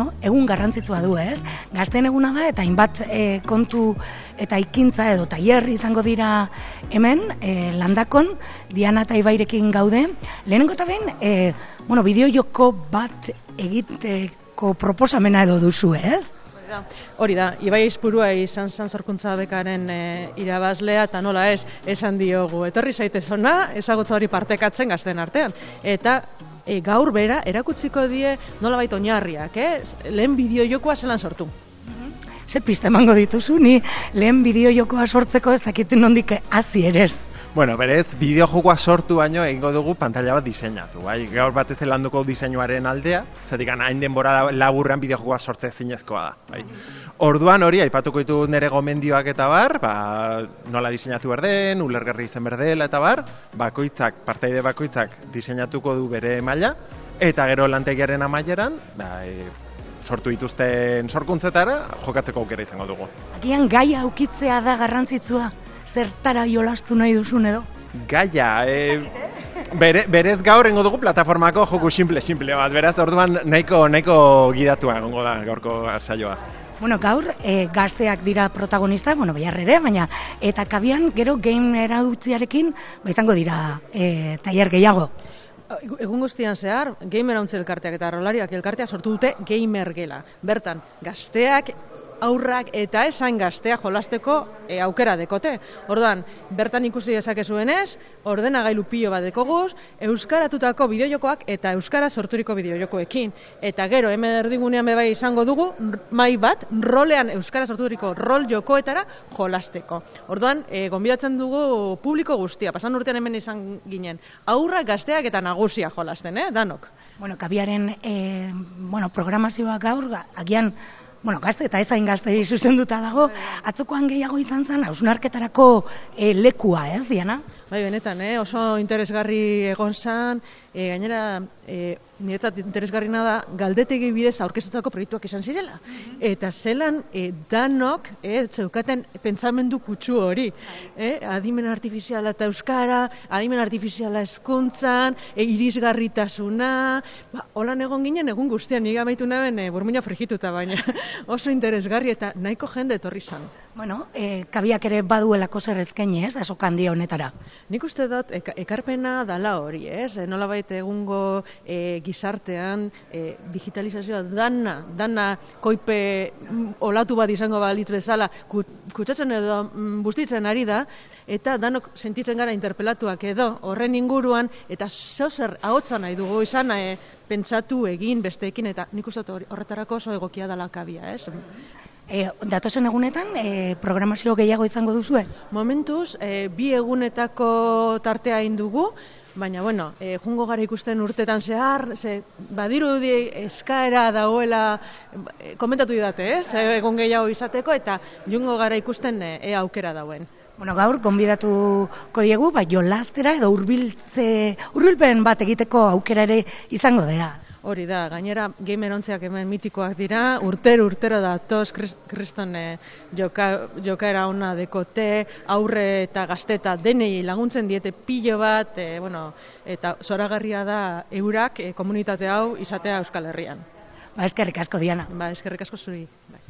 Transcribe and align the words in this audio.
bueno, 0.00 0.14
egun 0.22 0.46
garrantzitsua 0.46 1.00
du, 1.04 1.16
ez? 1.18 1.36
Gazten 1.74 2.08
eguna 2.08 2.32
da, 2.32 2.46
eta 2.48 2.62
hainbat 2.64 3.02
e, 3.04 3.40
kontu 3.46 3.90
eta 4.40 4.58
ikintza 4.60 5.10
edo 5.12 5.26
tailer 5.28 5.68
izango 5.68 6.02
dira 6.06 6.48
hemen, 6.90 7.20
e, 7.40 7.72
landakon, 7.76 8.32
Diana 8.72 9.04
eta 9.04 9.18
Ibairekin 9.18 9.70
gaude. 9.70 10.06
Lehenengo 10.46 10.76
eta 10.76 10.86
behin, 10.88 11.12
e, 11.20 11.52
bueno, 11.86 12.04
bideo 12.06 12.30
joko 12.32 12.70
bat 12.90 13.28
egiteko 13.58 14.74
proposamena 14.80 15.44
edo 15.44 15.58
duzu, 15.60 15.94
ez? 15.94 16.22
Hori 17.18 17.34
da, 17.34 17.56
Ibai 17.66 17.82
Izpurua 17.88 18.28
izan 18.38 18.70
zan 18.70 18.88
zorkuntza 18.88 19.34
bekaren 19.36 19.88
e, 19.90 20.02
irabazlea, 20.40 21.08
eta 21.10 21.20
nola 21.20 21.48
ez, 21.50 21.58
esan 21.84 22.16
diogu. 22.16 22.62
Etorri 22.68 22.94
zaitez 22.94 23.26
ona, 23.34 23.72
ezagutza 23.76 24.14
hori 24.14 24.30
partekatzen 24.30 24.94
gazten 24.94 25.18
artean. 25.18 25.52
Eta 25.82 26.22
e, 26.66 26.80
gaur 26.80 27.12
bera, 27.12 27.40
erakutziko 27.46 28.06
die 28.08 28.36
nola 28.60 28.76
baita 28.76 28.96
oinarriak, 28.96 29.56
eh? 29.56 29.72
lehen 30.10 30.36
bideo 30.36 30.64
jokoa 30.64 30.96
zelan 30.96 31.18
sortu. 31.18 31.48
Ze 32.50 32.60
pista 32.60 32.88
emango 32.88 33.14
dituzu, 33.14 33.58
ni 33.58 33.80
lehen 34.14 34.42
bideo 34.42 34.70
jokoa 34.74 35.06
sortzeko 35.06 35.52
ez 35.54 35.62
dakiten 35.64 36.00
nondik 36.00 36.32
hasi 36.50 36.86
ere 36.86 37.10
Bueno, 37.52 37.76
berez, 37.76 38.06
bideojokoa 38.14 38.76
sortu 38.78 39.16
baino 39.18 39.42
egingo 39.42 39.72
dugu 39.74 39.96
pantalla 39.98 40.36
bat 40.36 40.44
diseinatu, 40.46 41.00
bai? 41.02 41.24
Gaur 41.32 41.50
batez 41.50 41.80
landuko 41.82 42.22
diseinuaren 42.22 42.84
aldea, 42.86 43.24
zetik 43.50 43.72
hain 43.74 43.98
denbora 43.98 44.52
laburrean 44.54 45.00
bideojokoa 45.02 45.38
sortze 45.42 45.72
zinezkoa 45.74 46.20
da, 46.22 46.36
bai? 46.46 46.60
Orduan 47.26 47.64
hori, 47.66 47.80
aipatuko 47.82 48.22
ditu 48.22 48.36
nere 48.46 48.68
gomendioak 48.70 49.32
eta 49.32 49.48
bar, 49.50 49.80
ba, 49.82 49.94
nola 50.70 50.92
diseinatu 50.94 51.32
berden, 51.32 51.82
ulergarri 51.82 52.28
izan 52.30 52.46
berdela 52.46 52.86
eta 52.86 53.00
bar, 53.02 53.24
bakoitzak, 53.58 54.22
partaide 54.28 54.62
bakoitzak 54.62 55.16
diseinatuko 55.34 55.96
du 55.98 56.06
bere 56.12 56.36
maila, 56.40 56.76
eta 57.18 57.48
gero 57.50 57.66
lantegiaren 57.66 58.22
amaieran, 58.28 58.78
ba, 58.94 59.24
e, 59.26 59.50
sortu 60.06 60.30
dituzten 60.30 61.10
sorkuntzetara, 61.10 61.80
jokatzeko 62.06 62.44
aukera 62.44 62.62
izango 62.62 62.86
dugu. 62.86 63.10
Agian 63.40 63.66
gaia 63.68 64.04
aukitzea 64.06 64.60
da 64.62 64.76
garrantzitsua 64.84 65.50
zertara 65.94 66.46
jolastu 66.46 66.94
nahi 66.94 67.14
duzun 67.14 67.46
edo? 67.46 67.62
Gaia, 68.08 68.50
e, 68.70 69.00
bere, 69.78 70.04
berez 70.08 70.38
gaur 70.46 70.68
engo 70.68 70.84
dugu 70.86 71.00
plataformako 71.02 71.66
joku 71.66 71.90
simple, 71.90 72.20
simple 72.22 72.54
bat, 72.54 72.72
beraz 72.72 72.96
orduan 73.02 73.40
nahiko, 73.44 73.88
nahiko 73.88 74.16
gidatua 74.54 74.98
egongo 75.00 75.24
da 75.26 75.34
gaurko 75.44 75.82
saioa. 75.98 76.36
Bueno, 76.80 76.96
gaur 76.98 77.26
e, 77.44 77.66
gazteak 77.74 78.22
dira 78.24 78.48
protagonista, 78.48 79.14
bueno, 79.14 79.34
behar 79.36 79.58
ere, 79.60 79.80
baina 79.84 80.06
eta 80.40 80.64
kabian 80.64 81.10
gero 81.12 81.36
game 81.36 81.84
erautziarekin, 81.84 82.72
ba, 83.04 83.10
izango 83.10 83.36
dira 83.36 83.80
e, 83.92 84.38
tailer 84.44 84.70
gehiago. 84.72 85.10
Egun 86.00 86.24
guztian 86.24 86.56
zehar, 86.56 86.94
gamer 87.12 87.36
hauntze 87.38 87.58
elkarteak 87.58 87.94
eta 87.94 88.08
rolariak 88.10 88.50
elkarteak 88.56 88.88
sortu 88.88 89.12
dute 89.14 89.34
gamer 89.46 89.92
gela. 89.94 90.22
Bertan, 90.42 90.80
gazteak 91.04 91.70
aurrak 92.20 92.70
eta 92.76 93.04
esan 93.10 93.38
gaztea 93.38 93.76
jolasteko 93.80 94.36
e, 94.68 94.80
aukera 94.80 95.16
dekote. 95.16 95.56
Orduan, 95.88 96.22
bertan 96.56 96.84
ikusi 96.88 97.14
dezakezuenez, 97.16 97.96
ordenagailu 98.30 98.84
pilo 98.90 99.10
bat 99.12 99.24
dekoguz, 99.24 99.72
euskaratutako 100.10 100.88
bideojokoak 100.92 101.44
eta 101.50 101.74
euskara 101.78 102.10
sorturiko 102.10 102.54
bideojokoekin. 102.58 103.32
Eta 103.62 103.86
gero, 103.92 104.10
hemen 104.10 104.38
erdigunean 104.44 104.86
bebai 104.86 105.10
izango 105.12 105.44
dugu, 105.48 105.70
mai 106.10 106.36
bat, 106.40 106.66
rolean 106.70 107.32
euskara 107.36 107.66
sorturiko 107.66 108.14
rol 108.14 108.46
jokoetara 108.50 109.04
jolasteko. 109.36 110.02
Orduan, 110.28 110.64
e, 110.70 110.88
gonbidatzen 110.92 111.38
dugu 111.38 111.96
publiko 112.02 112.36
guztia, 112.40 112.72
pasan 112.72 112.94
urtean 112.98 113.20
hemen 113.20 113.40
izan 113.40 113.64
ginen, 113.88 114.20
aurrak 114.46 114.88
gazteak 114.92 115.30
eta 115.30 115.40
nagusia 115.44 115.90
jolasten, 115.94 116.38
eh? 116.38 116.50
danok. 116.52 116.88
Bueno, 117.20 117.36
kabiaren 117.36 117.96
e, 118.02 118.14
bueno, 118.90 119.10
programazioa 119.12 119.76
gaur, 119.78 120.06
agian 120.40 120.72
bueno, 121.22 121.40
gazte 121.40 121.66
eta 121.68 121.80
ezain 121.80 122.06
gazte 122.08 122.32
zuzenduta 122.44 123.00
dago, 123.02 123.28
atzokoan 123.68 124.08
gehiago 124.08 124.38
izan 124.40 124.64
zen, 124.64 124.84
hausnarketarako 124.88 125.66
e, 126.16 126.32
lekua, 126.34 126.86
ez, 126.96 127.04
Diana? 127.08 127.40
Bai, 127.70 127.84
benetan, 127.86 128.18
eh? 128.18 128.34
oso 128.40 128.58
interesgarri 128.82 129.68
egon 129.70 129.92
zan, 129.94 130.40
e, 130.74 130.88
gainera, 130.90 131.20
e, 131.70 131.92
niretzat 132.18 132.56
interesgarrina 132.58 133.20
da 133.22 133.34
galdetegi 133.60 134.08
bidez 134.10 134.32
aurkeztutako 134.42 134.90
proiektuak 134.90 135.28
izan 135.28 135.44
zirela. 135.46 135.76
Eta 136.18 136.50
zelan 136.64 136.98
e, 137.14 137.28
danok 137.50 138.10
e, 138.26 138.40
zeukaten 138.56 139.04
pentsamendu 139.22 139.78
kutsu 139.86 140.18
hori. 140.18 140.48
E, 140.96 141.12
adimen 141.22 141.70
artifiziala 141.70 142.34
eta 142.34 142.50
euskara, 142.50 143.04
adimen 143.38 143.62
artifiziala 143.62 144.24
eskuntzan, 144.26 145.14
e, 145.36 145.46
irisgarritasuna, 145.54 146.72
ba, 147.30 147.46
holan 147.54 147.86
egon 147.86 148.02
ginen 148.10 148.34
egun 148.34 148.50
guztian, 148.50 148.82
niga 148.82 149.06
maitu 149.06 149.30
naben 149.30 149.62
e, 149.62 149.70
burmuina 149.70 150.02
frigituta 150.02 150.50
baina 150.50 150.82
oso 151.38 151.54
interesgarri 151.54 152.18
eta 152.18 152.34
nahiko 152.34 152.66
jende 152.74 152.98
etorri 152.98 153.22
zan. 153.22 153.46
Bueno, 153.72 154.08
e, 154.12 154.46
kabiak 154.50 154.82
ere 154.88 154.98
baduelako 155.06 155.60
zer 155.62 155.78
ezkeni 155.84 156.24
ez, 156.26 156.32
aso 156.34 156.56
kandia 156.58 156.90
honetara. 156.90 157.28
Nik 157.70 157.84
uste 157.86 158.08
dut, 158.10 158.32
ekarpena 158.34 159.20
dala 159.24 159.52
hori, 159.62 159.84
ez? 159.86 160.16
E, 160.18 160.24
nola 160.26 160.48
baita 160.50 160.74
egungo 160.74 161.44
e, 161.62 162.00
gizartean 162.02 162.88
e, 163.14 163.36
digitalizazioa 163.54 164.24
dana, 164.26 164.74
dana 164.98 165.26
koipe 165.62 165.98
mm, 166.32 166.64
olatu 166.88 167.14
bat 167.20 167.30
izango 167.30 167.60
balitz 167.62 167.86
bezala 167.94 168.26
kutsatzen 168.50 169.36
edo 169.38 169.60
mm, 169.68 170.00
bustitzen 170.02 170.50
ari 170.50 170.66
da, 170.66 170.80
eta 171.30 171.54
danok 171.62 171.92
sentitzen 171.94 172.42
gara 172.42 172.56
interpelatuak 172.56 173.22
edo 173.30 173.52
horren 173.70 173.94
inguruan, 173.94 174.50
eta 174.68 174.90
zozer 174.90 175.54
ahotsa 175.62 176.02
nahi 176.02 176.18
dugu 176.18 176.42
izan 176.42 176.74
e, 176.74 176.98
pentsatu 177.30 177.84
egin 177.86 178.18
besteekin, 178.26 178.72
eta 178.74 178.88
nik 178.90 179.06
uste 179.06 179.22
horretarako 179.30 180.02
oso 180.02 180.18
egokia 180.18 180.50
dala 180.50 180.66
kabia, 180.74 181.14
ez? 181.14 181.22
E, 182.10 182.26
datozen 182.42 182.88
egunetan, 182.90 183.36
e, 183.38 183.76
programazio 183.78 184.34
gehiago 184.34 184.64
izango 184.66 184.90
duzue? 184.90 185.22
Momentuz, 185.54 186.16
e, 186.18 186.48
bi 186.50 186.72
egunetako 186.74 188.00
tartea 188.02 188.40
indugu, 188.42 188.88
baina, 189.38 189.62
bueno, 189.62 189.92
e, 190.02 190.16
jungo 190.18 190.42
gara 190.48 190.64
ikusten 190.64 190.98
urtetan 191.04 191.38
zehar, 191.40 191.84
ze, 191.94 192.16
badiru 192.50 192.96
di 192.98 193.12
eskaera 193.44 194.08
dagoela, 194.10 194.62
e, 195.38 195.54
komentatu 195.54 195.94
didate, 195.94 196.26
ez? 196.40 196.48
E, 196.50 196.64
egun 196.80 196.98
gehiago 196.98 197.30
izateko, 197.30 197.76
eta 197.78 198.00
jungo 198.26 198.58
gara 198.58 198.74
ikusten 198.80 199.22
e, 199.22 199.36
e 199.46 199.54
aukera 199.54 199.94
dauen. 199.94 200.26
Bueno, 200.58 200.74
gaur, 200.74 200.98
konbidatuko 201.00 202.26
diegu, 202.26 202.50
bai, 202.50 202.66
jolaztera 202.68 203.36
edo 203.38 203.52
urbiltze, 203.54 204.26
urbilpen 204.74 205.22
bat 205.22 205.46
egiteko 205.46 205.86
aukera 205.94 206.26
ere 206.26 206.42
izango 206.74 207.06
dira. 207.06 207.30
Hori 207.62 207.84
da, 207.84 208.06
gainera 208.08 208.46
gamer 208.64 208.94
ontziak 208.94 209.24
hemen 209.28 209.48
mitikoak 209.48 209.92
dira, 209.98 210.38
urtero 210.40 210.86
urtero 210.88 211.18
da 211.20 211.34
tos 211.44 211.68
kriston 212.08 212.54
eh, 212.56 212.78
joka, 213.16 213.50
jokaera 213.84 214.26
ona 214.30 214.54
dekote, 214.56 215.08
aurre 215.52 216.04
eta 216.06 216.24
gazteta 216.30 216.76
denei 216.80 217.20
laguntzen 217.22 217.68
diete 217.68 217.92
pilo 217.92 218.38
bat, 218.40 218.78
e, 218.80 218.98
bueno, 218.98 219.26
eta 219.66 219.98
zoragarria 220.00 220.64
da 220.64 220.80
eurak 221.10 221.60
e, 221.60 221.72
komunitate 221.76 222.28
hau 222.32 222.56
izatea 222.56 223.02
Euskal 223.04 223.28
Herrian. 223.28 223.60
Ba, 224.16 224.24
eskerrik 224.24 224.64
asko, 224.64 224.80
Diana. 224.80 225.04
Ba, 225.12 225.30
eskerrik 225.36 225.68
asko 225.68 225.76
zuri. 225.76 226.06
Bai. 226.32 226.49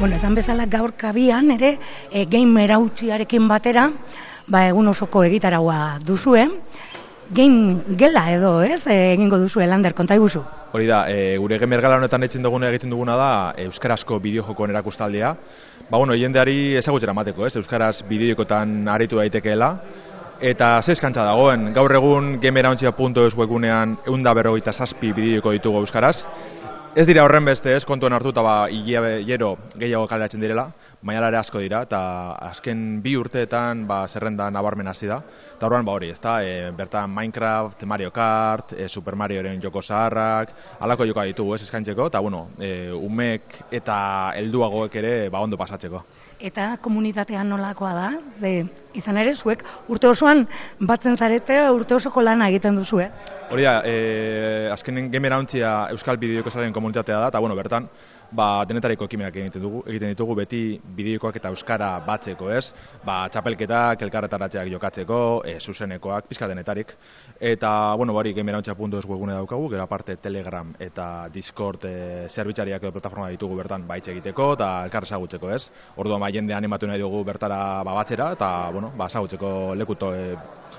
Bueno, 0.00 0.16
esan 0.16 0.32
bezala 0.32 0.64
gaur 0.64 0.94
kabian 0.96 1.50
ere 1.52 1.74
e, 2.08 2.22
game 2.24 2.62
erautziarekin 2.64 3.44
batera, 3.50 3.82
ba 4.48 4.62
egun 4.70 4.88
osoko 4.88 5.20
egitaragoa 5.26 5.98
duzue. 6.00 6.46
Game 7.36 7.96
gela 8.00 8.22
edo, 8.32 8.54
ez? 8.64 8.80
E, 8.86 8.96
egingo 9.12 9.36
duzu 9.42 9.60
Lander, 9.60 9.92
konta 9.92 10.16
iguzu. 10.16 10.40
Hori 10.72 10.86
da, 10.88 11.02
e, 11.04 11.36
gure 11.36 11.58
gamer 11.60 11.82
gala 11.84 11.98
honetan 12.00 12.24
etzen 12.24 12.40
duguna 12.42 12.70
egiten 12.70 12.88
duguna 12.88 13.18
da 13.20 13.30
euskarazko 13.66 14.16
bideojokoen 14.24 14.72
erakustaldea. 14.72 15.34
Ba 15.90 15.98
bueno, 15.98 16.16
jendeari 16.16 16.78
ezagutzera 16.80 17.12
mateko, 17.12 17.44
ez? 17.44 17.52
Euskaraz 17.60 17.98
bideojokotan 18.08 18.88
aritu 18.88 19.20
daitekeela. 19.20 19.74
Eta 20.40 20.78
ze 20.80 20.94
eskantza 20.96 21.26
dagoen, 21.28 21.74
gaur 21.76 21.92
egun 21.92 22.38
gameraontzia.eus 22.40 23.36
webunean 23.36 23.98
eunda 24.08 24.32
berrogeita 24.32 24.72
zazpi 24.72 25.12
bideoko 25.12 25.52
ditugu 25.52 25.84
euskaraz. 25.84 26.16
Ez 26.90 27.04
dira 27.06 27.22
horren 27.22 27.44
beste 27.46 27.70
ez, 27.70 27.84
kontuen 27.86 28.16
hartuta 28.16 28.42
ba, 28.42 28.54
hilero 28.66 29.52
gehiago 29.78 30.08
kaleratzen 30.10 30.42
direla, 30.42 30.64
maialare 31.06 31.38
asko 31.38 31.60
dira, 31.62 31.84
eta 31.86 32.00
azken 32.48 32.98
bi 33.04 33.12
urteetan 33.14 33.84
ba, 33.86 34.00
zerrenda 34.10 34.48
nabarmen 34.50 34.90
hasi 34.90 35.06
da. 35.06 35.20
Eta 35.54 35.68
horren 35.68 35.86
ba 35.86 35.94
hori, 35.94 36.10
ez 36.10 36.18
da, 36.18 36.40
e, 36.42 36.72
bertan 36.74 37.14
Minecraft, 37.14 37.86
Mario 37.86 38.10
Kart, 38.10 38.74
e, 38.74 38.88
Super 38.90 39.14
Marioren 39.14 39.62
joko 39.62 39.84
zaharrak, 39.86 40.50
alako 40.80 41.06
joka 41.06 41.28
ditugu 41.30 41.54
ez 41.54 41.62
eskaintzeko, 41.62 42.10
eta 42.10 42.18
bueno, 42.18 42.48
e, 42.58 42.90
umek 42.90 43.60
eta 43.70 44.32
helduagoek 44.42 44.98
ere 44.98 45.16
ba, 45.30 45.46
ondo 45.46 45.56
pasatzeko. 45.56 46.02
eta 46.40 46.78
komunitatean 46.80 47.48
nolakoa 47.48 47.92
da? 47.94 48.12
Ze, 48.40 48.64
izan 48.94 49.16
ere, 49.20 49.36
zuek 49.36 49.62
urte 49.88 50.08
osoan 50.08 50.46
batzen 50.80 51.16
zarete, 51.16 51.68
urte 51.70 51.94
osoko 51.94 52.22
lana 52.22 52.48
egiten 52.48 52.74
duzu, 52.74 52.98
eh? 53.04 53.10
Hori 53.50 53.64
da, 53.66 53.80
e, 53.82 54.68
azkenen 54.70 55.08
gamera 55.10 55.34
ontzia 55.42 55.70
Euskal 55.90 56.20
Bideoko 56.22 56.52
Zaren 56.54 56.70
komunitatea 56.70 57.16
da, 57.18 57.30
eta 57.32 57.38
bueno, 57.42 57.56
bertan, 57.58 57.88
ba, 58.30 58.62
denetariko 58.62 59.08
ekimenak 59.08 59.34
egiten 59.34 59.56
ditugu, 59.56 59.80
egiten 59.90 60.12
ditugu 60.12 60.36
beti 60.38 60.60
bideokoak 60.94 61.40
eta 61.40 61.50
euskara 61.50 61.88
batzeko, 62.06 62.46
ez? 62.54 62.68
Ba, 63.02 63.24
txapelketak, 63.34 64.04
elkarretaratzeak 64.06 64.70
jokatzeko, 64.70 65.18
e, 65.42 65.56
zuzenekoak, 65.66 66.28
pizka 66.30 66.46
denetarik. 66.46 66.92
Eta, 67.40 67.72
bueno, 67.98 68.14
bari, 68.14 68.36
gamerantxa.es 68.38 69.02
webgune 69.10 69.34
daukagu, 69.34 69.66
gero 69.74 69.82
aparte 69.82 70.14
Telegram 70.22 70.70
eta 70.78 71.08
Discord 71.34 71.88
e, 71.90 71.96
zerbitzariak 72.30 72.86
edo 72.86 72.94
plataforma 72.94 73.32
ditugu 73.34 73.58
bertan 73.58 73.88
baitz 73.90 74.06
egiteko 74.14 74.52
eta 74.60 74.70
elkar 74.84 75.08
ezagutzeko, 75.10 75.50
ez? 75.58 75.64
Orduan, 75.96 76.22
ba, 76.22 76.30
jende 76.30 76.54
animatu 76.54 76.86
nahi 76.86 77.02
dugu 77.02 77.26
bertara 77.26 77.82
ba, 77.82 77.98
batzera, 77.98 78.30
eta, 78.38 78.54
bueno, 78.70 78.94
ba, 78.94 79.10
ezagutzeko 79.10 79.74
lekuto 79.74 80.14
e, 80.14 80.36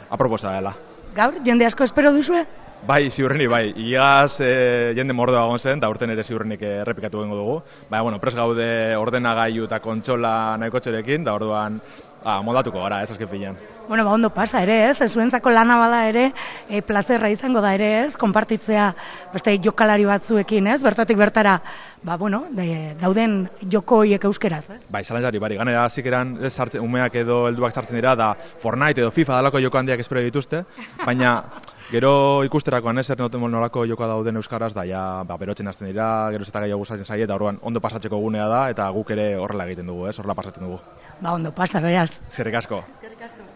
aproposa 0.08 0.56
dela. 0.56 0.78
Gaur, 1.12 1.42
jende 1.44 1.68
asko 1.68 1.84
espero 1.84 2.16
duzue? 2.16 2.46
Bai, 2.81 3.12
ziurreni, 3.13 3.45
bai. 3.45 3.74
Iaz 3.92 4.39
e, 4.42 4.94
jende 4.98 5.13
mordoa 5.13 5.44
egon 5.45 5.60
zen, 5.62 5.80
da 5.80 5.89
urten 5.92 6.10
ere 6.10 6.24
ziurrenik 6.25 6.63
errepikatu 6.66 7.22
gengo 7.22 7.36
dugu. 7.38 7.57
Baina, 7.92 8.01
bueno, 8.07 8.19
pres 8.19 8.33
gaude 8.33 8.66
ordenagailu 8.98 9.68
eta 9.68 9.78
kontsola 9.83 10.57
nahiko 10.57 10.81
txerekin, 10.81 11.22
da 11.28 11.36
orduan 11.38 11.78
ah, 12.24 12.39
moldatuko 12.42 12.81
gara, 12.81 13.04
ez 13.04 13.12
azken 13.13 13.30
filan. 13.30 13.60
Bueno, 13.88 14.06
ba, 14.07 14.16
ondo 14.16 14.31
pasa 14.33 14.63
ere, 14.66 14.78
ez? 14.89 14.95
Ez 14.98 15.12
zuentzako 15.13 15.54
lana 15.54 15.75
bada 15.78 16.00
ere, 16.10 16.24
e, 16.69 16.81
plazerra 16.81 17.30
izango 17.30 17.62
da 17.62 17.75
ere, 17.78 17.89
ez? 18.06 18.16
Konpartitzea 18.18 18.88
beste 19.34 19.54
jokalari 19.62 20.07
batzuekin, 20.10 20.72
ez? 20.74 20.80
Bertatik 20.81 21.19
bertara, 21.19 21.57
ba, 22.01 22.16
bueno, 22.18 22.48
de, 22.57 22.95
dauden 23.01 23.44
joko 23.69 24.01
hiek 24.10 24.25
euskeraz, 24.30 24.63
ez? 24.74 24.80
Bai, 24.89 25.04
zalantzari, 25.04 25.44
bari, 25.44 25.60
ganera 25.62 25.86
eran, 26.01 26.34
ez 26.45 26.54
sartzen, 26.56 26.81
umeak 26.81 27.19
edo 27.22 27.44
helduak 27.50 27.75
sartzen 27.75 28.00
dira, 28.00 28.16
da 28.16 28.34
Fortnite 28.63 29.06
edo 29.06 29.12
FIFA 29.12 29.38
dalako 29.38 29.62
joko 29.62 29.77
handiak 29.77 30.01
espero 30.01 30.25
dituzte, 30.25 30.63
baina 31.06 31.36
Gero 31.92 32.44
ikusterakoan 32.48 33.02
ez, 33.02 33.10
ernoten 33.12 33.42
nolako 33.52 33.84
joka 33.84 34.08
dauden 34.08 34.40
euskaraz, 34.40 34.72
da 34.74 34.86
ja, 34.88 35.02
ba, 35.28 35.36
berotzen 35.42 35.68
hasten 35.68 35.90
dira, 35.90 36.08
gero 36.32 36.48
eta 36.48 36.64
gehiago 36.64 36.86
gustatzen 36.86 37.06
zaie, 37.06 37.26
eta 37.28 37.36
orduan 37.36 37.60
ondo 37.62 37.84
pasatzeko 37.84 38.22
gunea 38.24 38.48
da, 38.48 38.64
eta 38.72 38.88
guk 38.96 39.12
ere 39.12 39.34
horrela 39.36 39.68
egiten 39.68 39.92
dugu, 39.92 40.08
ez, 40.08 40.18
horrela 40.18 40.40
pasatzen 40.40 40.70
dugu. 40.70 40.80
Ba, 41.20 41.34
ondo 41.34 41.52
pasa, 41.52 41.84
beraz. 41.84 42.10
Zerrik 42.32 42.62
asko. 42.64 42.86
Zerrik 43.02 43.28
asko. 43.28 43.50